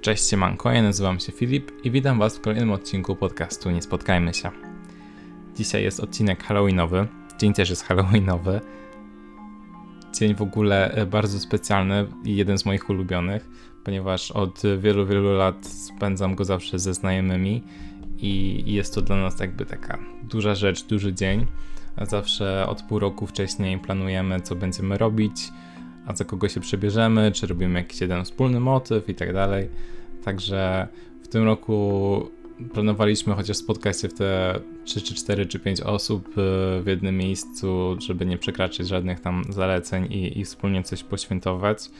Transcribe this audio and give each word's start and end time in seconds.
Cześć 0.00 0.30
siemanko, 0.30 0.72
ja 0.72 0.82
nazywam 0.82 1.20
się 1.20 1.32
Filip 1.32 1.72
i 1.84 1.90
witam 1.90 2.18
was 2.18 2.38
w 2.38 2.40
kolejnym 2.40 2.72
odcinku 2.72 3.16
podcastu 3.16 3.70
Nie 3.70 3.82
Spotkajmy 3.82 4.34
się. 4.34 4.50
Dzisiaj 5.56 5.82
jest 5.82 6.00
odcinek 6.00 6.44
halloweenowy, 6.44 7.06
dzień 7.38 7.52
też 7.52 7.70
jest 7.70 7.84
halloweenowy. 7.84 8.60
Dzień 10.14 10.34
w 10.34 10.42
ogóle 10.42 10.92
e, 10.92 11.06
bardzo 11.06 11.38
specjalny 11.38 12.06
i 12.24 12.36
jeden 12.36 12.58
z 12.58 12.64
moich 12.64 12.90
ulubionych, 12.90 13.48
ponieważ 13.84 14.30
od 14.30 14.62
wielu, 14.78 15.06
wielu 15.06 15.32
lat 15.32 15.66
spędzam 15.66 16.34
go 16.34 16.44
zawsze 16.44 16.78
ze 16.78 16.94
znajomymi 16.94 17.62
i 18.18 18.62
jest 18.66 18.94
to 18.94 19.02
dla 19.02 19.16
nas 19.16 19.40
jakby 19.40 19.66
taka 19.66 19.98
duża 20.22 20.54
rzecz, 20.54 20.84
duży 20.84 21.14
dzień. 21.14 21.46
Zawsze 22.02 22.66
od 22.68 22.82
pół 22.82 22.98
roku 22.98 23.26
wcześniej 23.26 23.78
planujemy, 23.78 24.40
co 24.40 24.56
będziemy 24.56 24.98
robić, 24.98 25.52
a 26.10 26.16
za 26.16 26.24
kogo 26.24 26.48
się 26.48 26.60
przebierzemy, 26.60 27.32
czy 27.32 27.46
robimy 27.46 27.78
jakiś 27.78 28.00
jeden 28.00 28.24
wspólny 28.24 28.60
motyw 28.60 29.08
i 29.08 29.14
tak 29.14 29.32
dalej. 29.32 29.68
Także 30.24 30.88
w 31.22 31.28
tym 31.28 31.44
roku 31.44 32.30
planowaliśmy 32.72 33.34
chociaż 33.34 33.56
spotkać 33.56 34.00
się 34.00 34.08
w 34.08 34.14
te 34.14 34.60
3 34.84 35.00
czy 35.00 35.14
4 35.14 35.46
czy 35.46 35.58
5 35.58 35.80
osób 35.80 36.28
y, 36.28 36.32
w 36.82 36.84
jednym 36.86 37.16
miejscu, 37.16 37.96
żeby 37.98 38.26
nie 38.26 38.38
przekraczać 38.38 38.88
żadnych 38.88 39.20
tam 39.20 39.44
zaleceń 39.48 40.06
i, 40.12 40.38
i 40.38 40.44
wspólnie 40.44 40.82
coś 40.82 41.02
poświętować. 41.02 41.90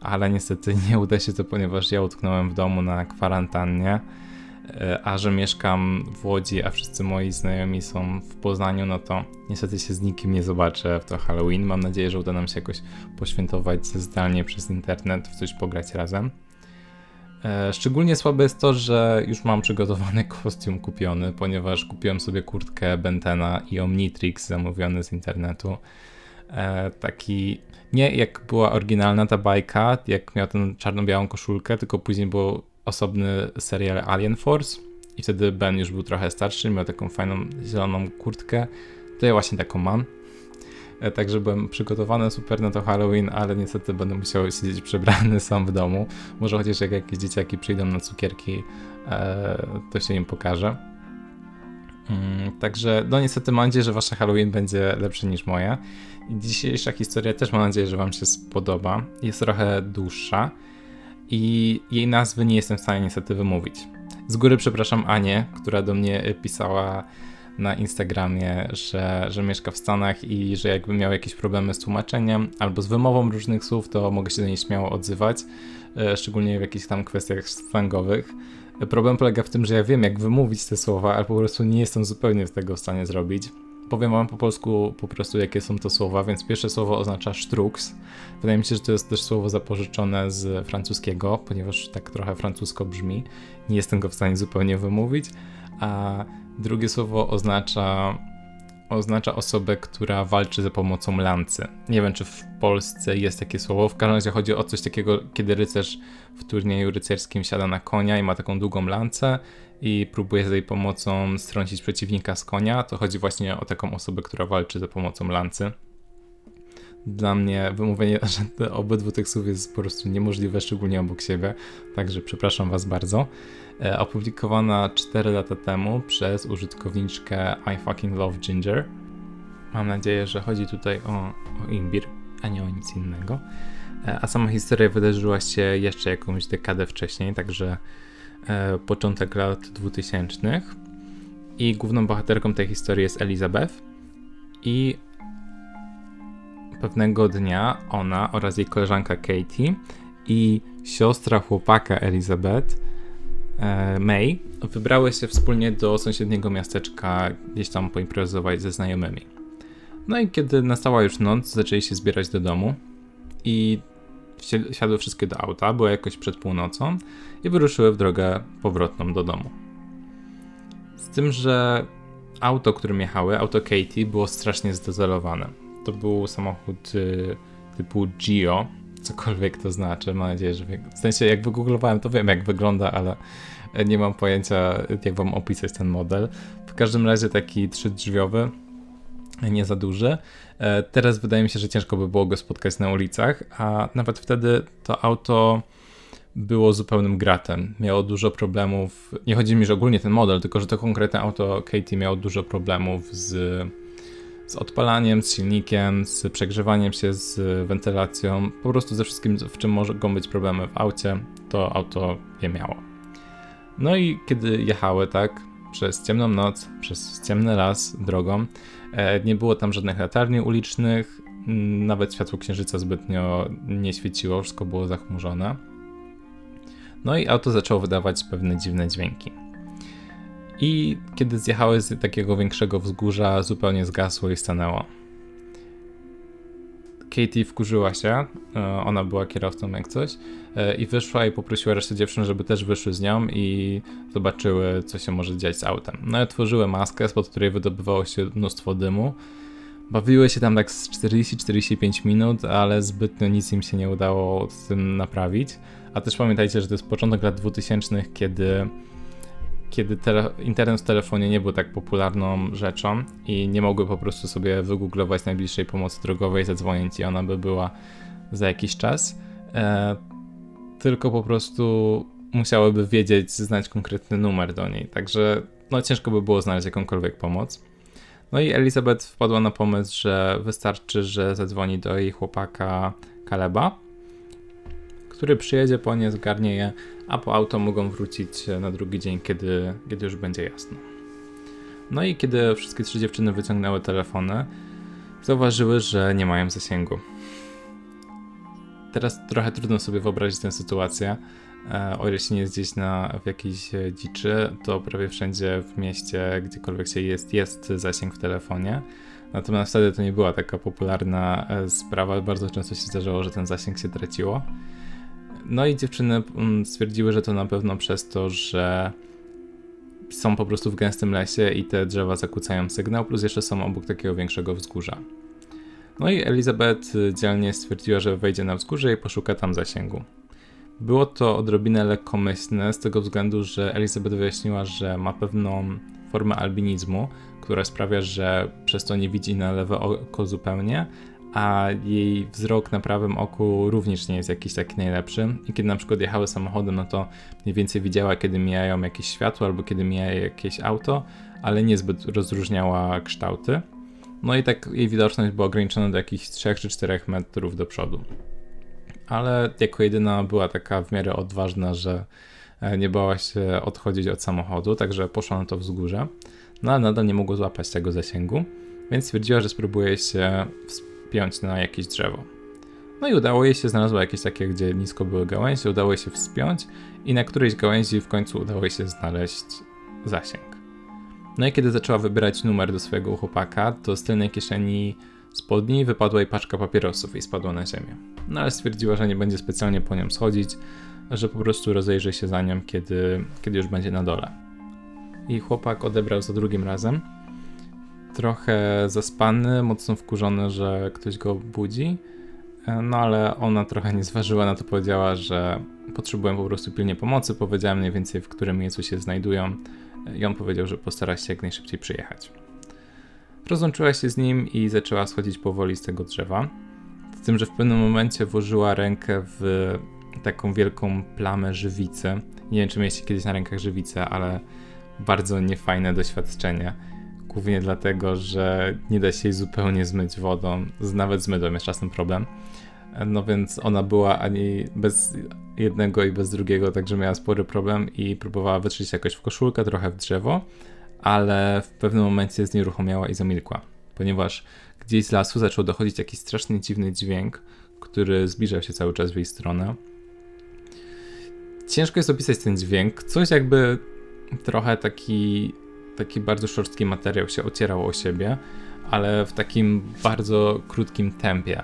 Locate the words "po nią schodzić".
389.80-390.50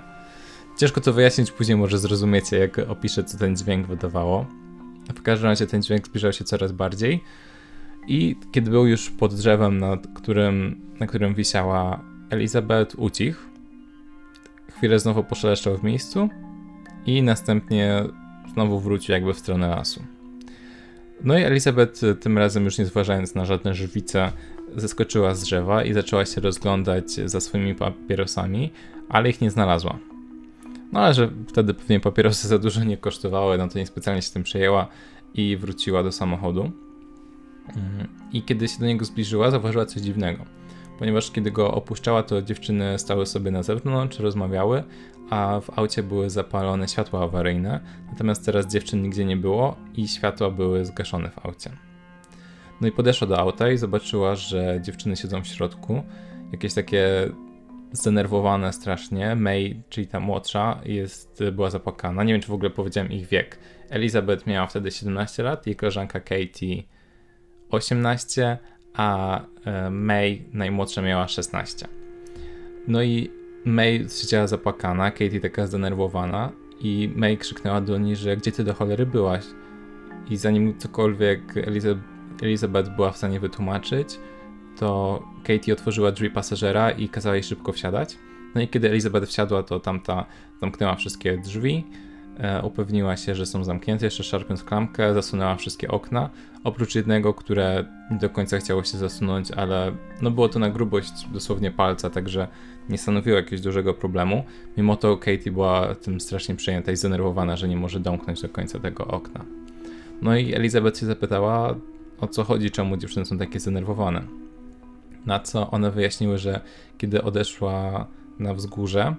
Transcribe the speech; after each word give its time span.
Ciężko 0.77 1.01
to 1.01 1.13
wyjaśnić, 1.13 1.51
później 1.51 1.77
może 1.77 1.97
zrozumiecie, 1.97 2.57
jak 2.57 2.79
opiszę, 2.79 3.23
co 3.23 3.37
ten 3.37 3.55
dźwięk 3.55 3.87
wydawało. 3.87 4.45
W 5.15 5.21
każdym 5.21 5.49
razie 5.49 5.67
ten 5.67 5.81
dźwięk 5.81 6.05
zbliżał 6.05 6.33
się 6.33 6.43
coraz 6.43 6.71
bardziej 6.71 7.23
i 8.07 8.35
kiedy 8.51 8.71
był 8.71 8.87
już 8.87 9.09
pod 9.09 9.35
drzewem, 9.35 9.77
nad 9.77 10.07
którym, 10.15 10.81
na 10.99 11.07
którym 11.07 11.35
wisiała 11.35 12.03
Elizabeth, 12.29 12.95
ucichł. 12.97 13.39
Chwilę 14.77 14.99
znowu 14.99 15.23
poszeleszczał 15.23 15.77
w 15.77 15.83
miejscu 15.83 16.29
i 17.05 17.23
następnie 17.23 18.03
znowu 18.53 18.79
wrócił 18.79 19.13
jakby 19.13 19.33
w 19.33 19.39
stronę 19.39 19.67
lasu. 19.67 20.18
No 21.23 21.37
i 21.37 21.41
Elizabeth 21.41 22.01
tym 22.19 22.37
razem 22.37 22.65
już 22.65 22.77
nie 22.77 22.85
zważając 22.85 23.35
na 23.35 23.45
żadne 23.45 23.73
żywice 23.73 24.31
zeskoczyła 24.75 25.35
z 25.35 25.43
drzewa 25.43 25.83
i 25.83 25.93
zaczęła 25.93 26.25
się 26.25 26.41
rozglądać 26.41 27.11
za 27.11 27.39
swoimi 27.39 27.75
papierosami, 27.75 28.71
ale 29.09 29.29
ich 29.29 29.41
nie 29.41 29.51
znalazła. 29.51 29.99
No 30.91 30.99
ale 30.99 31.13
że 31.13 31.29
wtedy 31.47 31.73
pewnie 31.73 31.99
papierosy 31.99 32.47
za 32.47 32.59
dużo 32.59 32.83
nie 32.83 32.97
kosztowały, 32.97 33.57
no 33.57 33.67
to 33.67 33.79
niespecjalnie 33.79 34.21
się 34.21 34.31
tym 34.31 34.43
przejęła 34.43 34.87
i 35.33 35.57
wróciła 35.57 36.03
do 36.03 36.11
samochodu. 36.11 36.71
Mhm. 37.67 38.07
I 38.33 38.43
kiedy 38.43 38.67
się 38.67 38.79
do 38.79 38.85
niego 38.85 39.05
zbliżyła, 39.05 39.51
zauważyła 39.51 39.85
coś 39.85 40.01
dziwnego. 40.01 40.45
Ponieważ 40.99 41.31
kiedy 41.31 41.51
go 41.51 41.73
opuszczała, 41.73 42.23
to 42.23 42.41
dziewczyny 42.41 42.99
stały 42.99 43.25
sobie 43.25 43.51
na 43.51 43.63
zewnątrz, 43.63 44.19
rozmawiały, 44.19 44.83
a 45.29 45.59
w 45.59 45.79
aucie 45.79 46.03
były 46.03 46.29
zapalone 46.29 46.87
światła 46.87 47.23
awaryjne. 47.23 47.79
Natomiast 48.11 48.45
teraz 48.45 48.67
dziewczyn 48.67 49.01
nigdzie 49.01 49.25
nie 49.25 49.37
było 49.37 49.75
i 49.95 50.07
światła 50.07 50.51
były 50.51 50.85
zgaszone 50.85 51.29
w 51.29 51.45
aucie. 51.45 51.71
No 52.81 52.87
i 52.87 52.91
podeszła 52.91 53.27
do 53.27 53.39
auta 53.39 53.69
i 53.69 53.77
zobaczyła, 53.77 54.35
że 54.35 54.79
dziewczyny 54.81 55.15
siedzą 55.15 55.41
w 55.41 55.47
środku. 55.47 56.03
Jakieś 56.51 56.73
takie 56.73 57.29
zdenerwowane 57.91 58.73
strasznie. 58.73 59.35
May, 59.35 59.81
czyli 59.89 60.07
ta 60.07 60.19
młodsza, 60.19 60.81
jest, 60.85 61.43
była 61.51 61.69
zapłakana. 61.69 62.23
Nie 62.23 62.33
wiem, 62.33 62.41
czy 62.41 62.47
w 62.47 62.53
ogóle 62.53 62.69
powiedziałem 62.69 63.11
ich 63.11 63.27
wiek. 63.27 63.59
Elizabeth 63.89 64.47
miała 64.47 64.67
wtedy 64.67 64.91
17 64.91 65.43
lat, 65.43 65.67
jej 65.67 65.75
koleżanka 65.75 66.19
Katie 66.19 66.83
18, 67.69 68.57
a 68.93 69.41
e, 69.65 69.89
May 69.89 70.45
najmłodsza 70.53 71.01
miała 71.01 71.27
16. 71.27 71.87
No 72.87 73.03
i 73.03 73.38
May 73.65 74.05
siedziała 74.09 74.47
zapłakana, 74.47 75.11
Katie 75.11 75.39
taka 75.39 75.67
zdenerwowana 75.67 76.51
i 76.79 77.11
May 77.15 77.37
krzyknęła 77.37 77.81
do 77.81 77.97
niej, 77.97 78.15
że 78.15 78.37
gdzie 78.37 78.51
ty 78.51 78.63
do 78.63 78.73
cholery 78.73 79.05
byłaś? 79.05 79.45
I 80.29 80.37
zanim 80.37 80.77
cokolwiek 80.77 81.41
Elizabeth 82.41 82.95
była 82.95 83.11
w 83.11 83.17
stanie 83.17 83.39
wytłumaczyć, 83.39 84.19
to 84.77 85.23
Katie 85.43 85.73
otworzyła 85.73 86.11
drzwi 86.11 86.29
pasażera 86.29 86.91
i 86.91 87.09
kazała 87.09 87.35
jej 87.35 87.43
szybko 87.43 87.71
wsiadać. 87.71 88.17
No 88.55 88.61
i 88.61 88.67
kiedy 88.67 88.89
Elizabeth 88.89 89.27
wsiadła, 89.27 89.63
to 89.63 89.79
tamta 89.79 90.25
zamknęła 90.61 90.95
wszystkie 90.95 91.37
drzwi, 91.37 91.85
upewniła 92.63 93.17
się, 93.17 93.35
że 93.35 93.45
są 93.45 93.63
zamknięte, 93.63 94.05
jeszcze 94.05 94.23
szarpiąc 94.23 94.63
klamkę, 94.63 95.13
zasunęła 95.13 95.55
wszystkie 95.55 95.87
okna, 95.87 96.29
oprócz 96.63 96.95
jednego, 96.95 97.33
które 97.33 97.85
nie 98.11 98.17
do 98.17 98.29
końca 98.29 98.57
chciało 98.57 98.83
się 98.83 98.97
zasunąć, 98.97 99.51
ale 99.51 99.91
no 100.21 100.31
było 100.31 100.49
to 100.49 100.59
na 100.59 100.69
grubość 100.69 101.11
dosłownie 101.33 101.71
palca, 101.71 102.09
także 102.09 102.47
nie 102.89 102.97
stanowiło 102.97 103.37
jakiegoś 103.37 103.61
dużego 103.61 103.93
problemu. 103.93 104.43
Mimo 104.77 104.95
to 104.95 105.17
Katie 105.17 105.51
była 105.51 105.95
tym 105.95 106.21
strasznie 106.21 106.55
przejęta 106.55 106.91
i 106.91 106.95
zdenerwowana, 106.95 107.57
że 107.57 107.67
nie 107.67 107.77
może 107.77 107.99
domknąć 107.99 108.41
do 108.41 108.49
końca 108.49 108.79
tego 108.79 109.07
okna. 109.07 109.45
No 110.21 110.37
i 110.37 110.53
Elizabeth 110.53 110.99
się 110.99 111.05
zapytała, 111.05 111.75
o 112.21 112.27
co 112.27 112.43
chodzi, 112.43 112.71
czemu 112.71 112.97
dziewczyny 112.97 113.25
są 113.25 113.37
takie 113.37 113.59
zdenerwowane. 113.59 114.21
Na 115.25 115.39
co 115.39 115.71
one 115.71 115.91
wyjaśniły, 115.91 116.37
że 116.37 116.61
kiedy 116.97 117.23
odeszła 117.23 118.07
na 118.39 118.53
wzgórze, 118.53 119.15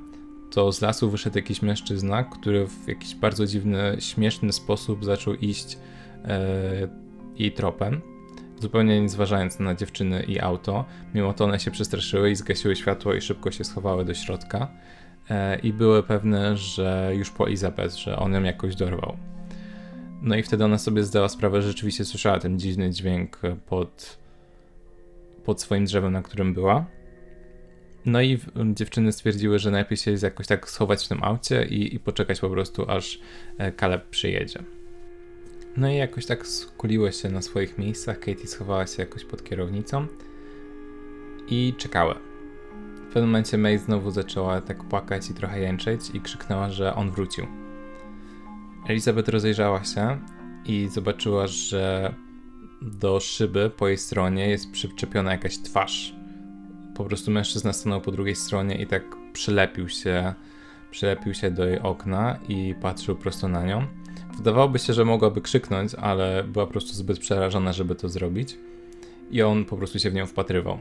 to 0.51 0.73
z 0.73 0.81
lasu 0.81 1.11
wyszedł 1.11 1.39
jakiś 1.39 1.63
mężczyzna, 1.63 2.25
który 2.25 2.67
w 2.67 2.89
jakiś 2.89 3.15
bardzo 3.15 3.47
dziwny, 3.47 3.97
śmieszny 3.99 4.53
sposób 4.53 5.05
zaczął 5.05 5.35
iść 5.35 5.79
e, 6.25 6.89
jej 7.37 7.53
tropem, 7.53 8.01
zupełnie 8.61 9.01
nie 9.01 9.09
zważając 9.09 9.59
na 9.59 9.75
dziewczyny 9.75 10.23
i 10.23 10.41
auto. 10.41 10.85
Mimo 11.15 11.33
to 11.33 11.45
one 11.45 11.61
się 11.61 11.71
przestraszyły 11.71 12.31
i 12.31 12.37
zgasiły 12.37 12.77
światło 12.77 13.15
i 13.15 13.21
szybko 13.21 13.51
się 13.51 13.65
schowały 13.65 14.05
do 14.05 14.15
środka. 14.15 14.69
E, 15.31 15.59
I 15.59 15.73
były 15.73 16.03
pewne, 16.03 16.57
że 16.57 17.13
już 17.17 17.31
po 17.31 17.47
Elizabeth, 17.47 17.95
że 17.95 18.19
on 18.19 18.33
ją 18.33 18.43
jakoś 18.43 18.77
dorwał. 18.77 19.17
No 20.23 20.37
i 20.37 20.43
wtedy 20.43 20.65
ona 20.65 20.79
sobie 20.79 21.05
zdała 21.05 21.29
sprawę, 21.29 21.63
że 21.63 21.69
rzeczywiście 21.69 22.05
słyszała 22.05 22.39
ten 22.39 22.59
dziwny 22.59 22.91
dźwięk 22.91 23.41
pod, 23.67 24.19
pod 25.45 25.61
swoim 25.61 25.85
drzewem, 25.85 26.13
na 26.13 26.23
którym 26.23 26.55
była. 26.55 26.85
No 28.07 28.23
i 28.23 28.39
dziewczyny 28.75 29.13
stwierdziły, 29.13 29.59
że 29.59 29.71
najpierw 29.71 30.01
się 30.01 30.15
jakoś 30.23 30.47
tak 30.47 30.71
schować 30.71 31.05
w 31.05 31.09
tym 31.09 31.25
aucie 31.25 31.65
i, 31.65 31.95
i 31.95 32.01
poczekać 32.01 32.41
po 32.41 32.51
prostu, 32.51 32.91
aż 32.91 33.21
Kaleb 33.77 34.09
przyjedzie. 34.11 34.63
No 35.77 35.91
i 35.91 35.97
jakoś 35.97 36.27
tak 36.27 36.47
skuliły 36.47 37.13
się 37.13 37.29
na 37.29 37.43
swoich 37.43 37.79
miejscach. 37.79 38.19
Katie 38.19 38.47
schowała 38.47 38.87
się 38.87 39.03
jakoś 39.03 39.25
pod 39.25 39.45
kierownicą 39.45 40.07
i 41.49 41.75
czekały. 41.79 42.15
W 42.97 43.13
pewnym 43.13 43.31
momencie 43.31 43.59
May 43.59 43.79
znowu 43.79 44.11
zaczęła 44.11 44.61
tak 44.61 44.85
płakać 44.85 45.31
i 45.31 45.35
trochę 45.35 45.61
jęczeć 45.61 46.01
i 46.15 46.21
krzyknęła, 46.21 46.71
że 46.71 46.95
on 46.95 47.11
wrócił. 47.11 47.47
Elizabeth 48.89 49.29
rozejrzała 49.29 49.85
się 49.85 50.21
i 50.65 50.89
zobaczyła, 50.89 51.47
że 51.47 52.15
do 52.83 53.21
szyby 53.21 53.71
po 53.71 53.89
jej 53.89 53.99
stronie 53.99 54.49
jest 54.49 54.71
przyczepiona 54.71 55.33
jakaś 55.33 55.59
twarz. 55.59 56.20
Po 57.01 57.05
prostu 57.05 57.31
mężczyzna 57.31 57.73
stanął 57.73 58.01
po 58.01 58.13
drugiej 58.13 58.37
stronie 58.37 58.83
i 58.83 58.87
tak 58.87 59.03
przylepił 59.33 59.89
się, 59.89 60.35
przylepił 60.91 61.35
się 61.35 61.51
do 61.51 61.67
jej 61.67 61.79
okna 61.79 62.39
i 62.49 62.75
patrzył 62.81 63.17
prosto 63.17 63.49
na 63.49 63.65
nią. 63.65 63.87
Wydawałoby 64.37 64.79
się, 64.79 64.93
że 64.93 65.05
mogłaby 65.05 65.41
krzyknąć, 65.41 65.95
ale 65.95 66.45
była 66.45 66.67
po 66.67 66.73
prostu 66.73 66.95
zbyt 66.95 67.19
przerażona, 67.19 67.73
żeby 67.73 67.95
to 67.95 68.09
zrobić. 68.09 68.59
I 69.31 69.43
on 69.43 69.65
po 69.65 69.77
prostu 69.77 69.99
się 69.99 70.11
w 70.11 70.15
nią 70.15 70.27
wpatrywał. 70.27 70.79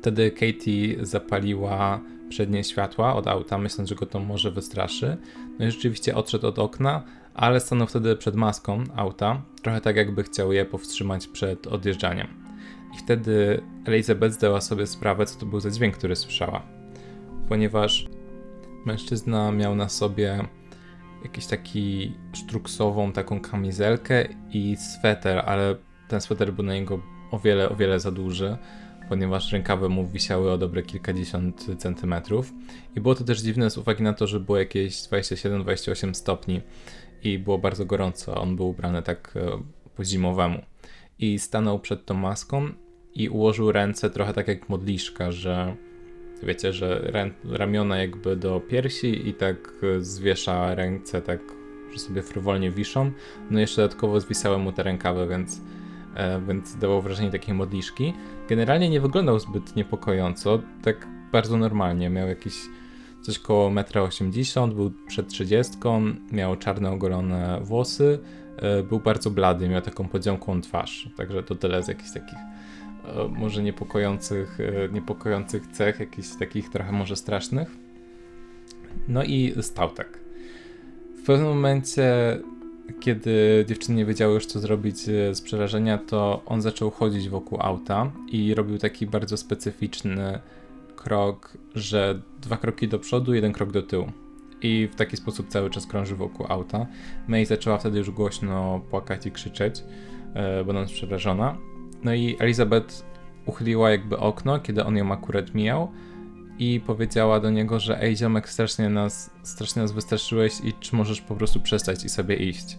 Wtedy 0.00 0.30
Katie 0.30 0.96
zapaliła 1.06 2.00
przednie 2.28 2.64
światła 2.64 3.14
od 3.14 3.26
auta, 3.26 3.58
myśląc, 3.58 3.88
że 3.88 3.94
go 3.94 4.06
to 4.06 4.20
może 4.20 4.50
wystraszy. 4.50 5.16
No 5.58 5.66
i 5.66 5.70
rzeczywiście 5.70 6.14
odszedł 6.14 6.46
od 6.46 6.58
okna, 6.58 7.02
ale 7.34 7.60
stanął 7.60 7.86
wtedy 7.86 8.16
przed 8.16 8.34
maską 8.34 8.84
auta, 8.96 9.42
trochę 9.62 9.80
tak 9.80 9.96
jakby 9.96 10.22
chciał 10.22 10.52
je 10.52 10.64
powstrzymać 10.64 11.26
przed 11.26 11.66
odjeżdżaniem. 11.66 12.43
I 12.94 12.98
wtedy 12.98 13.62
Elizabeth 13.84 14.34
zdała 14.34 14.60
sobie 14.60 14.86
sprawę, 14.86 15.26
co 15.26 15.38
to 15.38 15.46
był 15.46 15.60
za 15.60 15.70
dźwięk, 15.70 15.96
który 15.96 16.16
słyszała. 16.16 16.62
Ponieważ 17.48 18.08
mężczyzna 18.86 19.52
miał 19.52 19.74
na 19.74 19.88
sobie 19.88 20.48
jakiś 21.24 21.46
taki 21.46 22.14
sztruksową 22.32 23.12
taką 23.12 23.40
kamizelkę 23.40 24.28
i 24.50 24.76
sweter, 24.76 25.38
ale 25.46 25.76
ten 26.08 26.20
sweter 26.20 26.52
był 26.52 26.64
na 26.64 26.74
niego 26.74 27.00
o 27.30 27.38
wiele, 27.38 27.68
o 27.68 27.76
wiele 27.76 28.00
za 28.00 28.10
duży 28.10 28.56
ponieważ 29.08 29.52
rękawy 29.52 29.88
mu 29.88 30.06
wisiały 30.06 30.52
o 30.52 30.58
dobre 30.58 30.82
kilkadziesiąt 30.82 31.66
centymetrów. 31.78 32.52
I 32.96 33.00
było 33.00 33.14
to 33.14 33.24
też 33.24 33.40
dziwne 33.40 33.70
z 33.70 33.78
uwagi 33.78 34.02
na 34.02 34.12
to, 34.12 34.26
że 34.26 34.40
było 34.40 34.58
jakieś 34.58 34.94
27-28 34.94 36.14
stopni 36.14 36.60
i 37.22 37.38
było 37.38 37.58
bardzo 37.58 37.86
gorąco. 37.86 38.34
On 38.34 38.56
był 38.56 38.68
ubrany 38.68 39.02
tak 39.02 39.34
e, 39.36 39.62
po 39.96 40.04
zimowemu. 40.04 40.62
I 41.18 41.38
stanął 41.38 41.78
przed 41.78 42.06
tą 42.06 42.14
maską 42.14 42.68
i 43.14 43.28
ułożył 43.28 43.72
ręce 43.72 44.10
trochę 44.10 44.32
tak 44.32 44.48
jak 44.48 44.68
modliszka, 44.68 45.32
że 45.32 45.76
wiecie, 46.42 46.72
że 46.72 47.12
ramiona 47.44 47.98
jakby 47.98 48.36
do 48.36 48.60
piersi 48.60 49.28
i 49.28 49.34
tak 49.34 49.72
e, 49.82 50.00
zwiesza 50.00 50.74
ręce 50.74 51.22
tak, 51.22 51.40
że 51.92 51.98
sobie 51.98 52.22
frywolnie 52.22 52.70
wiszą. 52.70 53.10
No 53.50 53.58
i 53.58 53.60
jeszcze 53.60 53.82
dodatkowo 53.82 54.20
zwisały 54.20 54.58
mu 54.58 54.72
te 54.72 54.82
rękawy, 54.82 55.26
więc 55.26 55.60
E, 56.14 56.40
więc 56.40 56.76
dało 56.76 57.02
wrażenie 57.02 57.30
takiej 57.30 57.54
modliszki. 57.54 58.12
Generalnie 58.48 58.90
nie 58.90 59.00
wyglądał 59.00 59.38
zbyt 59.38 59.76
niepokojąco, 59.76 60.62
tak 60.82 61.08
bardzo 61.32 61.56
normalnie. 61.56 62.10
Miał 62.10 62.28
jakieś 62.28 62.54
coś 63.22 63.38
koło 63.38 63.70
1,80 63.70 64.64
m, 64.64 64.74
był 64.74 64.92
przed 65.06 65.28
30, 65.28 65.72
miał 66.32 66.56
czarne 66.56 66.90
ogolone 66.90 67.60
włosy, 67.62 68.18
e, 68.56 68.82
był 68.82 69.00
bardzo 69.00 69.30
blady, 69.30 69.68
miał 69.68 69.82
taką 69.82 70.08
podziąkłą 70.08 70.60
twarz. 70.60 71.08
Także 71.16 71.42
to 71.42 71.54
tyle 71.54 71.82
z 71.82 71.88
jakichś 71.88 72.12
takich 72.12 72.38
może 73.30 73.62
niepokojących, 73.62 74.58
niepokojących 74.92 75.66
cech, 75.66 76.00
jakichś 76.00 76.28
takich 76.38 76.70
trochę 76.70 76.92
może 76.92 77.16
strasznych. 77.16 77.76
No 79.08 79.24
i 79.24 79.54
stał 79.62 79.90
tak. 79.90 80.18
W 81.22 81.26
pewnym 81.26 81.48
momencie 81.48 82.38
kiedy 83.00 83.64
dziewczyny 83.68 83.96
nie 83.96 84.04
wiedziały 84.04 84.34
już 84.34 84.46
co 84.46 84.60
zrobić 84.60 85.08
e, 85.08 85.34
z 85.34 85.40
przerażenia, 85.40 85.98
to 85.98 86.42
on 86.46 86.62
zaczął 86.62 86.90
chodzić 86.90 87.28
wokół 87.28 87.58
auta 87.60 88.12
i 88.32 88.54
robił 88.54 88.78
taki 88.78 89.06
bardzo 89.06 89.36
specyficzny 89.36 90.38
krok, 90.96 91.58
że 91.74 92.20
dwa 92.40 92.56
kroki 92.56 92.88
do 92.88 92.98
przodu, 92.98 93.34
jeden 93.34 93.52
krok 93.52 93.72
do 93.72 93.82
tyłu. 93.82 94.12
I 94.62 94.88
w 94.92 94.94
taki 94.94 95.16
sposób 95.16 95.48
cały 95.48 95.70
czas 95.70 95.86
krąży 95.86 96.16
wokół 96.16 96.46
auta. 96.48 96.86
May 97.28 97.46
zaczęła 97.46 97.78
wtedy 97.78 97.98
już 97.98 98.10
głośno 98.10 98.80
płakać 98.90 99.26
i 99.26 99.30
krzyczeć, 99.30 99.84
e, 100.34 100.64
będąc 100.64 100.92
przerażona. 100.92 101.56
No 102.04 102.14
i 102.14 102.36
Elizabeth 102.38 103.04
uchyliła 103.46 103.90
jakby 103.90 104.18
okno, 104.18 104.58
kiedy 104.58 104.84
on 104.84 104.96
ją 104.96 105.12
akurat 105.12 105.54
mijał 105.54 105.92
i 106.58 106.80
powiedziała 106.86 107.40
do 107.40 107.50
niego, 107.50 107.80
że 107.80 108.02
ej 108.02 108.16
ziomek, 108.16 108.48
strasznie 108.48 108.88
nas, 108.88 109.30
strasznie 109.42 109.82
nas 109.82 109.92
wystraszyłeś 109.92 110.60
i 110.64 110.72
czy 110.72 110.96
możesz 110.96 111.20
po 111.20 111.34
prostu 111.34 111.60
przestać 111.60 112.04
i 112.04 112.08
sobie 112.08 112.36
iść. 112.36 112.78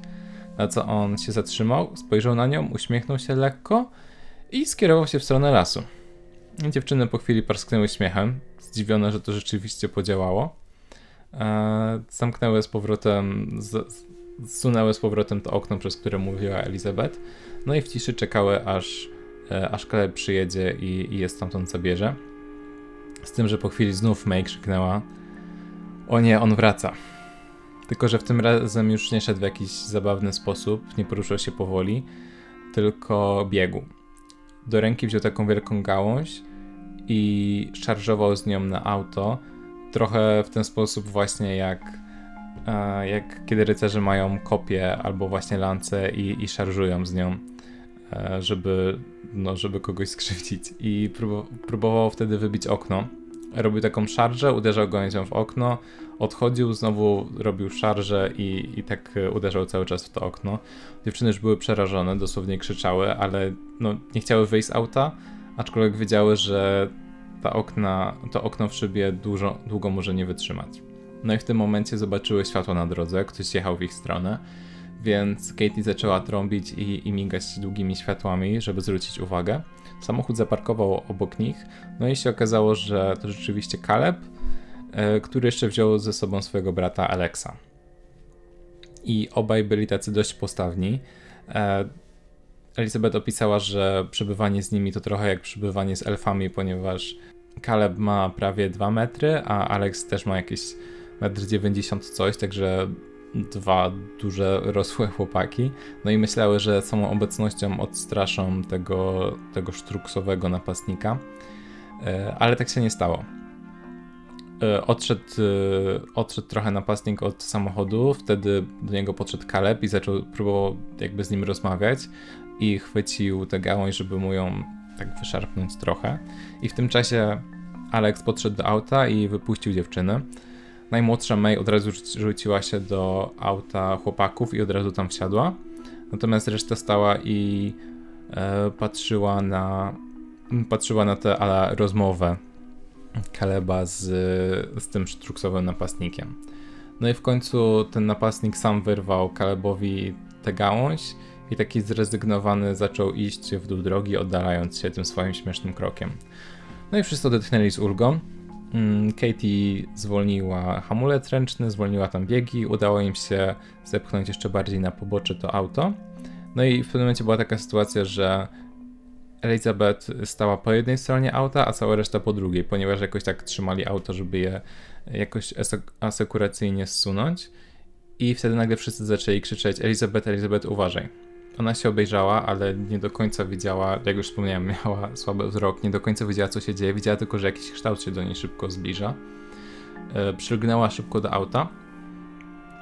Na 0.58 0.68
co 0.68 0.86
on 0.86 1.18
się 1.18 1.32
zatrzymał, 1.32 1.92
spojrzał 1.96 2.36
na 2.36 2.48
nią, 2.48 2.70
uśmiechnął 2.74 3.20
się 3.20 3.36
lekko 3.36 3.92
i 4.52 4.66
skierował 4.66 5.08
się 5.08 5.20
w 5.20 5.24
stronę 5.24 5.52
lasu. 5.52 5.84
Dziewczyny 6.70 7.08
po 7.08 7.18
chwili 7.18 7.44
parsknęły 7.44 7.88
śmiechem, 7.88 8.40
zdziwione, 8.60 9.12
że 9.12 9.22
to 9.22 9.32
rzeczywiście 9.32 9.90
podziałało. 9.90 10.56
Eee, 11.34 12.00
zamknęły 12.10 12.62
z 12.62 12.68
powrotem, 12.68 13.50
z, 13.60 13.94
zsunęły 14.46 14.94
z 14.94 15.00
powrotem 15.00 15.42
to 15.42 15.52
okno, 15.52 15.78
przez 15.78 15.98
które 15.98 16.18
mówiła 16.18 16.58
Elizabeth. 16.58 17.20
No 17.66 17.76
i 17.76 17.82
w 17.82 17.88
ciszy 17.88 18.14
czekały, 18.14 18.66
aż, 18.66 19.10
aż 19.72 19.86
Caleb 19.86 20.14
przyjedzie 20.14 20.76
i, 20.80 21.14
i 21.14 21.18
je 21.18 21.30
stamtąd 21.30 21.70
zabierze. 21.70 22.16
Z 23.24 23.32
tym, 23.32 23.48
że 23.48 23.58
po 23.58 23.70
chwili 23.70 23.94
znów 23.94 24.26
May 24.26 24.44
krzyknęła: 24.44 25.02
O 26.08 26.20
nie, 26.20 26.42
on 26.42 26.56
wraca. 26.56 26.94
Tylko, 27.88 28.08
że 28.08 28.20
w 28.20 28.24
tym 28.24 28.40
razem 28.40 28.92
już 28.92 29.12
nie 29.12 29.22
szedł 29.22 29.40
w 29.40 29.44
jakiś 29.44 29.70
zabawny 29.70 30.34
sposób, 30.34 30.98
nie 30.98 31.06
poruszał 31.06 31.38
się 31.38 31.52
powoli, 31.52 32.04
tylko 32.74 33.48
biegł. 33.50 33.82
Do 34.68 34.82
ręki 34.82 35.08
wziął 35.08 35.22
taką 35.22 35.48
wielką 35.48 35.84
gałąź 35.84 36.42
i 37.08 37.72
szarżował 37.74 38.36
z 38.36 38.46
nią 38.46 38.60
na 38.60 38.84
auto. 38.84 39.38
Trochę 39.92 40.44
w 40.44 40.50
ten 40.50 40.64
sposób, 40.64 41.06
właśnie 41.06 41.56
jak, 41.56 41.82
jak 43.06 43.46
kiedy 43.46 43.66
rycerze 43.66 44.02
mają 44.02 44.40
kopię 44.40 44.98
albo 44.98 45.28
właśnie 45.30 45.58
lance 45.58 46.12
i, 46.12 46.44
i 46.44 46.48
szarżują 46.48 47.06
z 47.06 47.14
nią, 47.14 47.32
e, 47.32 47.38
żeby 48.40 49.00
no, 49.34 49.58
żeby 49.58 49.80
kogoś 49.80 50.10
skrzywdzić. 50.10 50.74
I 50.80 51.10
próbował 51.68 52.12
wtedy 52.12 52.38
wybić 52.38 52.68
okno. 52.68 53.08
Robił 53.56 53.82
taką 53.82 54.08
szarżę, 54.08 54.54
uderzał 54.54 54.90
gałęzią 54.90 55.26
w 55.26 55.34
okno, 55.34 55.78
odchodził, 56.20 56.74
znowu 56.74 57.28
robił 57.38 57.70
szarżę 57.70 58.32
i, 58.38 58.70
i 58.80 58.84
tak 58.84 59.12
uderzał 59.34 59.66
cały 59.66 59.86
czas 59.86 60.06
w 60.06 60.10
to 60.10 60.22
okno. 60.22 60.60
Dziewczyny 61.06 61.28
już 61.30 61.40
były 61.40 61.58
przerażone, 61.58 62.18
dosłownie 62.18 62.58
krzyczały, 62.58 63.16
ale 63.18 63.54
no, 63.80 63.96
nie 64.16 64.22
chciały 64.22 64.48
wyjść 64.48 64.68
z 64.68 64.76
auta, 64.76 65.12
aczkolwiek 65.58 65.98
wiedziały, 65.98 66.36
że 66.36 66.90
ta 67.42 67.54
okna, 67.54 68.14
to 68.32 68.44
okno 68.44 68.68
w 68.68 68.74
szybie 68.74 69.12
dużo, 69.12 69.58
długo 69.68 69.90
może 69.90 70.14
nie 70.14 70.26
wytrzymać. 70.26 70.82
No 71.24 71.34
i 71.34 71.38
w 71.38 71.44
tym 71.44 71.58
momencie 71.58 71.98
zobaczyły 71.98 72.46
światło 72.46 72.74
na 72.74 72.88
drodze, 72.88 73.26
ktoś 73.26 73.56
jechał 73.56 73.78
w 73.78 73.82
ich 73.82 73.94
stronę 73.94 74.40
więc 75.04 75.54
Katie 75.54 75.84
zaczęła 75.84 76.20
trąbić 76.20 76.72
i, 76.72 77.08
i 77.08 77.12
migać 77.12 77.60
długimi 77.60 77.96
światłami, 77.96 78.62
żeby 78.62 78.82
zwrócić 78.82 79.20
uwagę. 79.20 79.62
Samochód 80.02 80.38
zaparkował 80.38 81.04
obok 81.08 81.40
nich, 81.40 81.56
no 82.00 82.08
i 82.08 82.16
się 82.16 82.30
okazało, 82.30 82.76
że 82.76 83.14
to 83.22 83.32
rzeczywiście 83.32 83.78
Caleb, 83.78 84.18
e, 84.92 85.22
który 85.22 85.48
jeszcze 85.48 85.68
wziął 85.68 86.00
ze 86.00 86.14
sobą 86.14 86.42
swojego 86.42 86.74
brata 86.74 87.08
Alexa. 87.08 87.58
I 89.04 89.30
obaj 89.32 89.64
byli 89.64 89.88
tacy 89.88 90.12
dość 90.12 90.34
postawni. 90.34 91.00
E, 91.50 91.86
Elizabeth 92.76 93.16
opisała, 93.16 93.60
że 93.60 94.08
przebywanie 94.12 94.64
z 94.64 94.72
nimi 94.72 94.92
to 94.92 95.02
trochę 95.02 95.28
jak 95.28 95.42
przebywanie 95.42 95.96
z 95.96 96.08
elfami, 96.08 96.50
ponieważ 96.50 97.16
Caleb 97.66 97.98
ma 97.98 98.30
prawie 98.30 98.70
2 98.70 98.92
metry, 98.92 99.42
a 99.46 99.68
Alex 99.68 100.08
też 100.08 100.26
ma 100.26 100.36
jakieś 100.36 100.60
1,90 101.22 101.94
m 101.94 102.00
coś, 102.00 102.38
także 102.38 102.88
dwa 103.36 103.92
duże, 104.22 104.62
rosłe 104.64 105.08
chłopaki. 105.08 105.72
No 106.06 106.12
i 106.12 106.18
myślały, 106.18 106.60
że 106.60 106.82
samą 106.82 107.12
obecnością 107.12 107.80
odstraszą 107.80 108.62
tego, 108.64 109.32
tego 109.54 109.72
sztruksowego 109.72 110.50
napastnika, 110.50 111.18
e, 112.06 112.36
ale 112.40 112.56
tak 112.56 112.70
się 112.70 112.82
nie 112.82 112.90
stało. 112.90 113.24
E, 114.64 114.88
odszedł, 114.88 115.22
e, 115.22 116.14
odszedł 116.16 116.48
trochę 116.48 116.72
napastnik 116.72 117.24
od 117.24 117.44
samochodu, 117.44 118.14
wtedy 118.14 118.64
do 118.82 118.94
niego 118.94 119.14
podszedł 119.14 119.48
Kaleb 119.48 119.84
i 119.84 119.88
zaczął 119.88 120.24
próbował 120.24 120.78
jakby 121.00 121.24
z 121.24 121.32
nim 121.32 121.44
rozmawiać 121.44 122.00
i 122.60 122.80
chwycił 122.80 123.46
tę 123.46 123.60
gałąź, 123.60 123.98
żeby 123.98 124.18
mu 124.18 124.34
ją 124.34 124.64
tak 124.98 125.20
wyszarpnąć 125.20 125.76
trochę. 125.76 126.20
I 126.62 126.70
w 126.70 126.74
tym 126.74 126.90
czasie 126.90 127.42
Alex 127.92 128.24
podszedł 128.24 128.56
do 128.56 128.66
auta 128.66 129.08
i 129.08 129.28
wypuścił 129.28 129.74
dziewczynę. 129.74 130.22
Najmłodsza 130.92 131.36
May 131.36 131.58
od 131.58 131.70
razu 131.70 131.92
rzuciła 132.18 132.62
się 132.62 132.80
do 132.80 133.32
auta 133.40 133.98
chłopaków 133.98 134.54
i 134.54 134.62
od 134.62 134.72
razu 134.72 134.92
tam 134.92 135.10
wsiadła. 135.10 135.54
Natomiast 136.12 136.48
reszta 136.48 136.76
stała 136.76 137.18
i 137.18 137.74
e, 138.32 138.72
patrzyła 138.72 139.42
na 139.42 139.96
patrzyła 140.70 141.06
na 141.06 141.16
tę 141.16 141.38
rozmowę 141.78 142.38
Kaleba 143.40 143.86
z, 143.86 144.02
z 144.84 144.88
tym 144.88 145.08
sztruksowym 145.08 145.66
napastnikiem. 145.66 146.36
No 147.02 147.10
i 147.10 147.14
w 147.14 147.22
końcu 147.22 147.86
ten 147.92 148.06
napastnik 148.06 148.58
sam 148.58 148.84
wyrwał 148.84 149.30
Kalebowi 149.30 150.14
tę 150.44 150.54
gałąź 150.54 151.16
i 151.52 151.56
taki 151.56 151.82
zrezygnowany 151.82 152.76
zaczął 152.76 153.14
iść 153.14 153.56
w 153.56 153.68
dół 153.68 153.78
drogi, 153.78 154.18
oddalając 154.18 154.80
się 154.80 154.92
tym 154.92 155.06
swoim 155.06 155.34
śmiesznym 155.34 155.74
krokiem. 155.74 156.12
No 156.92 156.98
i 156.98 157.04
wszyscy 157.04 157.28
odetchnęli 157.28 157.72
z 157.72 157.80
ulgą. 157.80 158.20
Mm, 158.74 159.12
Katie 159.14 159.84
zwolniła 159.96 160.82
hamulec 160.82 161.30
ręczny, 161.30 161.72
zwolniła 161.72 162.08
tam 162.08 162.28
biegi, 162.28 162.66
udało 162.66 163.02
im 163.02 163.16
się 163.16 163.56
zepchnąć 163.86 164.28
jeszcze 164.28 164.50
bardziej 164.50 164.80
na 164.80 164.92
pobocze 164.92 165.36
to 165.36 165.56
auto. 165.56 165.94
No 166.56 166.64
i 166.64 166.84
w 166.84 166.86
pewnym 166.86 167.02
momencie 167.02 167.24
była 167.24 167.38
taka 167.38 167.58
sytuacja, 167.58 168.06
że 168.06 168.48
Elizabeth 169.42 170.08
stała 170.24 170.58
po 170.58 170.74
jednej 170.74 170.98
stronie 170.98 171.34
auta, 171.34 171.68
a 171.68 171.74
cała 171.74 171.96
reszta 171.96 172.20
po 172.20 172.34
drugiej, 172.34 172.64
ponieważ 172.64 173.02
jakoś 173.02 173.24
tak 173.24 173.44
trzymali 173.44 173.86
auto, 173.86 174.14
żeby 174.14 174.38
je 174.38 174.62
jakoś 175.12 175.54
asekuracyjnie 176.00 176.88
zsunąć. 176.88 177.50
I 178.20 178.36
wtedy 178.36 178.56
nagle 178.56 178.76
wszyscy 178.76 179.06
zaczęli 179.06 179.42
krzyczeć: 179.42 179.82
Elizabeth, 179.82 180.28
Elizabeth, 180.28 180.66
uważaj. 180.66 181.25
Ona 181.60 181.74
się 181.74 181.90
obejrzała, 181.90 182.46
ale 182.46 182.74
nie 182.74 183.00
do 183.00 183.10
końca 183.10 183.46
widziała, 183.46 184.00
jak 184.06 184.18
już 184.18 184.28
wspomniałem, 184.28 184.66
miała 184.86 185.16
słaby 185.16 185.48
wzrok, 185.48 185.84
nie 185.84 185.90
do 185.90 186.02
końca 186.02 186.26
wiedziała, 186.26 186.50
co 186.50 186.62
się 186.62 186.76
dzieje. 186.76 186.94
Widziała 186.94 187.18
tylko, 187.18 187.40
że 187.40 187.48
jakiś 187.48 187.72
kształt 187.72 188.02
się 188.02 188.12
do 188.12 188.24
niej 188.24 188.36
szybko 188.36 188.72
zbliża. 188.72 189.14
E, 190.14 190.34
przylgnęła 190.34 190.90
szybko 190.90 191.22
do 191.22 191.34
auta 191.34 191.68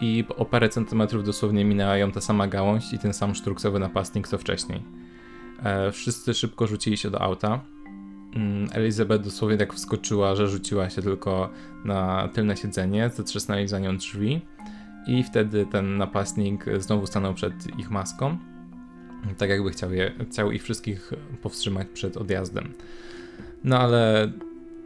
i 0.01 0.25
o 0.38 0.46
parę 0.46 0.70
centymetrów 0.70 1.24
dosłownie 1.24 1.65
minęła 1.65 1.98
ją 1.98 2.12
ta 2.12 2.22
sama 2.22 2.48
gałąź 2.48 2.94
i 2.94 3.00
ten 3.00 3.13
sam 3.13 3.36
sztruksowy 3.36 3.80
napastnik, 3.80 4.27
co 4.27 4.38
wcześniej. 4.38 4.84
E, 5.63 5.92
wszyscy 5.92 6.34
szybko 6.34 6.68
rzucili 6.68 6.98
się 6.98 7.10
do 7.10 7.22
auta. 7.22 7.60
Mm, 8.36 8.70
Elizabeth 8.72 9.24
dosłownie 9.24 9.58
tak 9.58 9.74
wskoczyła, 9.74 10.36
że 10.36 10.48
rzuciła 10.48 10.89
się 10.89 11.01
tylko 11.01 11.50
na 11.86 12.30
tylne 12.34 12.58
siedzenie, 12.58 13.10
zatrzasnęli 13.10 13.68
za 13.68 13.80
nią 13.80 13.98
drzwi 13.98 14.42
i 15.07 15.24
wtedy 15.24 15.66
ten 15.66 15.98
napastnik 15.98 16.66
znowu 16.77 17.05
stanął 17.05 17.33
przed 17.33 17.79
ich 17.79 17.92
maską 17.92 18.38
tak 19.38 19.50
jakby 19.50 19.70
chciał, 19.70 19.94
je, 19.94 20.12
chciał 20.31 20.51
ich 20.51 20.64
wszystkich 20.64 21.14
powstrzymać 21.42 21.88
przed 21.94 22.18
odjazdem. 22.18 22.74
No 23.64 23.79
ale 23.79 24.31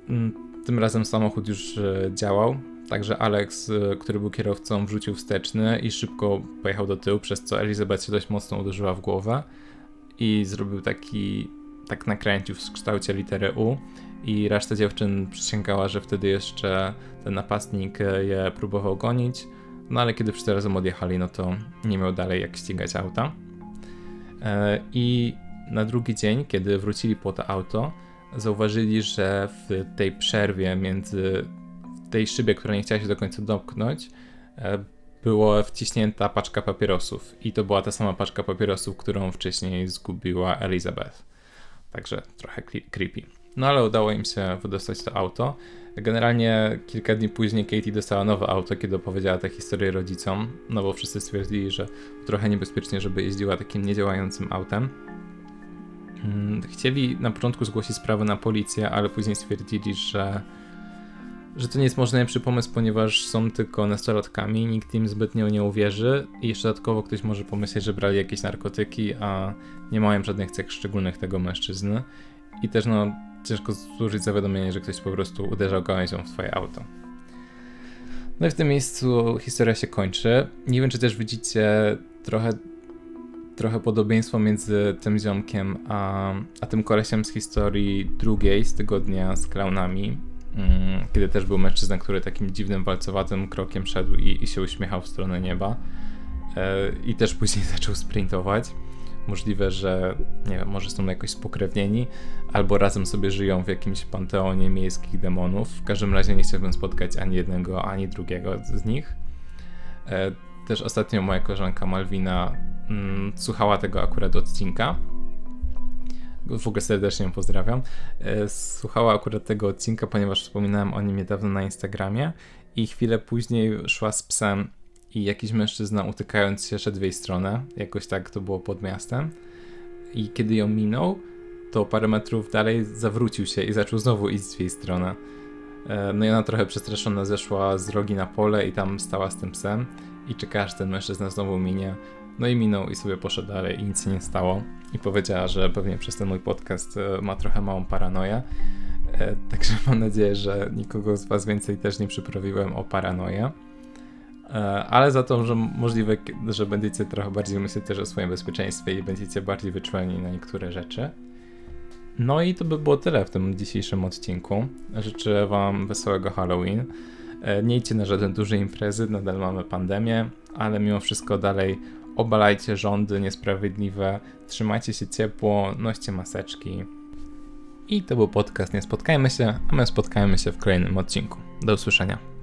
mm, 0.09 0.33
tym 0.65 0.79
razem 0.79 1.05
samochód 1.05 1.47
już 1.47 1.77
e, 1.77 2.11
działał, 2.13 2.57
także 2.89 3.17
Alex, 3.17 3.69
e, 3.69 3.95
który 3.95 4.19
był 4.19 4.29
kierowcą, 4.29 4.85
wrzucił 4.85 5.15
wsteczny 5.15 5.79
i 5.79 5.91
szybko 5.91 6.41
pojechał 6.63 6.87
do 6.87 6.97
tyłu, 6.97 7.19
przez 7.19 7.43
co 7.43 7.61
Elizabeth 7.61 8.03
się 8.03 8.11
dość 8.11 8.29
mocno 8.29 8.57
uderzyła 8.57 8.93
w 8.93 9.01
głowę 9.01 9.43
i 10.19 10.45
zrobił 10.45 10.81
taki, 10.81 11.49
tak 11.87 12.07
nakręcił 12.07 12.55
w 12.55 12.71
kształcie 12.71 13.13
litery 13.13 13.51
U 13.51 13.77
i 14.23 14.49
reszta 14.49 14.75
dziewczyn 14.75 15.27
przysięgała, 15.31 15.87
że 15.87 16.01
wtedy 16.01 16.27
jeszcze 16.27 16.93
ten 17.23 17.33
napastnik 17.33 18.01
e, 18.01 18.25
je 18.25 18.51
próbował 18.55 18.97
gonić, 18.97 19.47
no 19.89 20.01
ale 20.01 20.13
kiedy 20.13 20.31
wszyscy 20.31 20.53
razem 20.53 20.77
odjechali, 20.77 21.17
no 21.17 21.29
to 21.29 21.55
nie 21.85 21.97
miał 21.97 22.13
dalej 22.13 22.41
jak 22.41 22.57
ścigać 22.57 22.95
auta. 22.95 23.31
E, 24.41 24.79
I 24.93 25.35
na 25.71 25.85
drugi 25.85 26.15
dzień, 26.15 26.45
kiedy 26.45 26.77
wrócili 26.77 27.15
po 27.15 27.33
to 27.33 27.49
auto, 27.49 27.91
zauważyli, 28.37 29.01
że 29.01 29.49
w 29.69 29.85
tej 29.97 30.11
przerwie 30.11 30.75
między 30.75 31.45
tej 32.11 32.27
szybie, 32.27 32.55
która 32.55 32.75
nie 32.75 32.81
chciała 32.81 33.01
się 33.01 33.07
do 33.07 33.15
końca 33.15 33.41
domknąć, 33.41 34.09
e, 34.57 34.83
była 35.23 35.63
wciśnięta 35.63 36.29
paczka 36.29 36.61
papierosów. 36.61 37.35
I 37.41 37.53
to 37.53 37.63
była 37.63 37.81
ta 37.81 37.91
sama 37.91 38.13
paczka 38.13 38.43
papierosów, 38.43 38.97
którą 38.97 39.31
wcześniej 39.31 39.87
zgubiła 39.87 40.55
Elizabeth. 40.57 41.23
Także 41.91 42.21
trochę 42.37 42.61
creepy. 42.61 43.36
No 43.57 43.67
ale 43.67 43.85
udało 43.85 44.11
im 44.11 44.25
się 44.25 44.57
wydostać 44.63 45.03
to 45.03 45.15
auto. 45.15 45.55
Generalnie 45.95 46.79
kilka 46.87 47.15
dni 47.15 47.29
później 47.29 47.65
Katie 47.65 47.91
dostała 47.91 48.23
nowe 48.23 48.47
auto, 48.47 48.75
kiedy 48.75 48.95
opowiedziała 48.95 49.37
tę 49.37 49.49
historię 49.49 49.91
rodzicom, 49.91 50.47
no 50.69 50.83
bo 50.83 50.93
wszyscy 50.93 51.21
stwierdzili, 51.21 51.71
że 51.71 51.87
trochę 52.25 52.49
niebezpiecznie, 52.49 53.01
żeby 53.01 53.23
jeździła 53.23 53.57
takim 53.57 53.85
niedziałającym 53.85 54.47
autem. 54.53 54.89
Mm, 56.23 56.61
chcieli 56.61 57.17
na 57.19 57.31
początku 57.31 57.65
zgłosić 57.65 57.95
sprawę 57.95 58.25
na 58.25 58.37
policję, 58.37 58.89
ale 58.89 59.09
później 59.09 59.35
stwierdzili, 59.35 59.93
że, 59.93 60.41
że 61.55 61.67
to 61.67 61.77
nie 61.77 61.83
jest 61.83 61.97
może 61.97 62.11
najlepszy 62.11 62.39
pomysł, 62.39 62.71
ponieważ 62.73 63.25
są 63.25 63.51
tylko 63.51 63.87
nastolatkami, 63.87 64.65
nikt 64.65 64.93
im 64.93 65.07
zbytnio 65.07 65.49
nie 65.49 65.63
uwierzy 65.63 66.27
i 66.41 66.47
jeszcze 66.47 66.67
dodatkowo 66.67 67.03
ktoś 67.03 67.23
może 67.23 67.43
pomyśleć, 67.43 67.83
że 67.83 67.93
brali 67.93 68.17
jakieś 68.17 68.41
narkotyki, 68.43 69.13
a 69.13 69.53
nie 69.91 70.01
mają 70.01 70.23
żadnych 70.23 70.51
cech 70.51 70.71
szczególnych 70.71 71.17
tego 71.17 71.39
mężczyzny. 71.39 72.03
I 72.63 72.69
też 72.69 72.85
no, 72.85 73.11
ciężko 73.47 73.73
złożyć 73.73 74.23
zawiadomienie, 74.23 74.71
że 74.71 74.81
ktoś 74.81 75.01
po 75.01 75.11
prostu 75.11 75.43
uderzał 75.43 75.83
gałęzią 75.83 76.23
w 76.23 76.29
swoje 76.29 76.55
auto. 76.55 76.83
No 78.39 78.47
i 78.47 78.51
w 78.51 78.53
tym 78.53 78.67
miejscu 78.67 79.37
historia 79.41 79.75
się 79.75 79.87
kończy. 79.87 80.47
Nie 80.67 80.81
wiem, 80.81 80.89
czy 80.89 80.99
też 80.99 81.15
widzicie 81.15 81.97
trochę, 82.23 82.49
trochę 83.55 83.79
podobieństwo 83.79 84.39
między 84.39 84.95
tym 85.01 85.19
ziomkiem 85.19 85.77
a, 85.87 86.33
a 86.61 86.65
tym 86.65 86.83
kolesiem 86.83 87.25
z 87.25 87.31
historii 87.31 88.11
drugiej 88.19 88.65
z 88.65 88.73
tygodnia 88.73 89.35
z 89.35 89.47
klaunami, 89.47 90.17
mm, 90.55 91.07
kiedy 91.13 91.29
też 91.29 91.45
był 91.45 91.57
mężczyzna, 91.57 91.97
który 91.97 92.21
takim 92.21 92.51
dziwnym, 92.51 92.83
walcowatym 92.83 93.47
krokiem 93.47 93.85
szedł 93.87 94.15
i, 94.15 94.43
i 94.43 94.47
się 94.47 94.61
uśmiechał 94.61 95.01
w 95.01 95.07
stronę 95.07 95.41
nieba. 95.41 95.75
E, 96.55 96.91
I 97.05 97.15
też 97.15 97.33
później 97.33 97.65
zaczął 97.73 97.95
sprintować. 97.95 98.71
Możliwe, 99.27 99.71
że 99.71 100.15
nie 100.49 100.57
wiem, 100.57 100.67
może 100.67 100.89
są 100.89 101.05
jakoś 101.05 101.29
spokrewnieni, 101.29 102.07
albo 102.53 102.77
razem 102.77 103.05
sobie 103.05 103.31
żyją 103.31 103.63
w 103.63 103.67
jakimś 103.67 104.05
panteonie 104.05 104.69
miejskich 104.69 105.19
demonów. 105.19 105.69
W 105.69 105.83
każdym 105.83 106.13
razie 106.13 106.35
nie 106.35 106.43
chciałbym 106.43 106.73
spotkać 106.73 107.17
ani 107.17 107.35
jednego, 107.35 107.85
ani 107.85 108.07
drugiego 108.07 108.59
z 108.75 108.85
nich. 108.85 109.15
E, 110.07 110.31
też 110.67 110.81
ostatnio 110.81 111.21
moja 111.21 111.39
koleżanka 111.39 111.85
Malwina 111.85 112.57
mm, 112.89 113.31
słuchała 113.35 113.77
tego 113.77 114.01
akurat 114.01 114.35
odcinka. 114.35 114.95
W 116.45 116.67
ogóle 116.67 116.81
serdecznie 116.81 117.25
ją 117.25 117.31
pozdrawiam. 117.31 117.81
E, 118.19 118.49
słuchała 118.49 119.13
akurat 119.13 119.45
tego 119.45 119.67
odcinka, 119.67 120.07
ponieważ 120.07 120.43
wspominałem 120.43 120.93
o 120.93 121.01
nim 121.01 121.17
niedawno 121.17 121.49
na 121.49 121.63
Instagramie 121.63 122.33
i 122.75 122.87
chwilę 122.87 123.19
później 123.19 123.71
szła 123.87 124.11
z 124.11 124.23
psem 124.23 124.69
i 125.15 125.23
jakiś 125.23 125.51
mężczyzna 125.51 126.03
utykając 126.03 126.65
się 126.67 126.79
szedł 126.79 126.99
w 126.99 127.01
jej 127.01 127.13
stronę, 127.13 127.63
jakoś 127.77 128.07
tak 128.07 128.29
to 128.29 128.41
było 128.41 128.59
pod 128.59 128.81
miastem 128.81 129.29
i 130.13 130.29
kiedy 130.29 130.55
ją 130.55 130.67
minął, 130.67 131.19
to 131.71 131.85
parę 131.85 132.07
metrów 132.07 132.51
dalej 132.51 132.85
zawrócił 132.85 133.45
się 133.45 133.63
i 133.63 133.73
zaczął 133.73 133.99
znowu 133.99 134.29
iść 134.29 134.55
w 134.55 134.59
jej 134.59 134.69
stronę. 134.69 135.15
E, 135.89 136.13
no 136.13 136.25
i 136.25 136.29
ona 136.29 136.43
trochę 136.43 136.65
przestraszona 136.65 137.25
zeszła 137.25 137.77
z 137.77 137.87
drogi 137.87 138.13
na 138.13 138.27
pole 138.27 138.67
i 138.67 138.73
tam 138.73 138.99
stała 138.99 139.31
z 139.31 139.35
tym 139.37 139.51
psem 139.51 139.85
i 140.27 140.35
czekała, 140.35 140.65
aż 140.65 140.77
ten 140.77 140.89
mężczyzna 140.89 141.29
znowu 141.29 141.59
minie. 141.59 141.95
No 142.39 142.47
i 142.47 142.55
minął 142.55 142.89
i 142.89 142.95
sobie 142.95 143.17
poszedł 143.17 143.47
dalej 143.47 143.79
i 143.79 143.83
nic 143.83 144.03
się 144.03 144.09
nie 144.09 144.21
stało. 144.21 144.63
I 144.93 144.99
powiedziała, 144.99 145.47
że 145.47 145.69
pewnie 145.69 145.97
przez 145.97 146.15
ten 146.15 146.27
mój 146.27 146.39
podcast 146.39 146.97
e, 146.97 147.21
ma 147.21 147.35
trochę 147.35 147.61
małą 147.61 147.85
paranoję. 147.85 148.41
E, 149.13 149.35
także 149.49 149.73
mam 149.87 149.99
nadzieję, 149.99 150.35
że 150.35 150.71
nikogo 150.75 151.17
z 151.17 151.25
Was 151.25 151.45
więcej 151.45 151.77
też 151.77 151.99
nie 151.99 152.07
przyprawiłem 152.07 152.75
o 152.75 152.83
paranoję 152.83 153.51
ale 154.89 155.11
za 155.11 155.23
to, 155.23 155.45
że 155.45 155.55
możliwe, 155.55 156.17
że 156.47 156.65
będziecie 156.65 157.05
trochę 157.05 157.31
bardziej 157.31 157.59
myśleć 157.59 157.85
też 157.85 157.99
o 157.99 158.05
swoim 158.05 158.29
bezpieczeństwie 158.29 158.99
i 158.99 159.03
będziecie 159.03 159.41
bardziej 159.41 159.71
wyczuleni 159.71 160.19
na 160.19 160.29
niektóre 160.29 160.71
rzeczy. 160.71 161.09
No 162.19 162.41
i 162.41 162.55
to 162.55 162.65
by 162.65 162.77
było 162.77 162.97
tyle 162.97 163.25
w 163.25 163.29
tym 163.29 163.55
dzisiejszym 163.55 164.05
odcinku. 164.05 164.67
Życzę 164.95 165.47
Wam 165.47 165.87
wesołego 165.87 166.31
Halloween. 166.31 166.85
E, 167.41 167.63
nie 167.63 167.75
idźcie 167.75 167.95
na 167.95 168.05
żaden 168.05 168.33
duży 168.33 168.57
imprezy, 168.57 169.09
nadal 169.09 169.37
mamy 169.37 169.63
pandemię, 169.63 170.29
ale 170.55 170.79
mimo 170.79 170.99
wszystko 170.99 171.37
dalej 171.37 171.79
obalajcie 172.15 172.77
rządy 172.77 173.21
niesprawiedliwe, 173.21 174.19
trzymajcie 174.47 174.93
się 174.93 175.07
ciepło, 175.07 175.73
noście 175.79 176.11
maseczki. 176.11 176.83
I 177.87 178.03
to 178.03 178.15
był 178.15 178.27
podcast 178.27 178.73
Nie 178.73 178.81
Spotkajmy 178.81 179.29
się, 179.29 179.59
a 179.71 179.75
my 179.75 179.85
spotkajmy 179.85 180.37
się 180.37 180.51
w 180.51 180.57
kolejnym 180.57 180.97
odcinku. 180.97 181.39
Do 181.61 181.73
usłyszenia. 181.73 182.36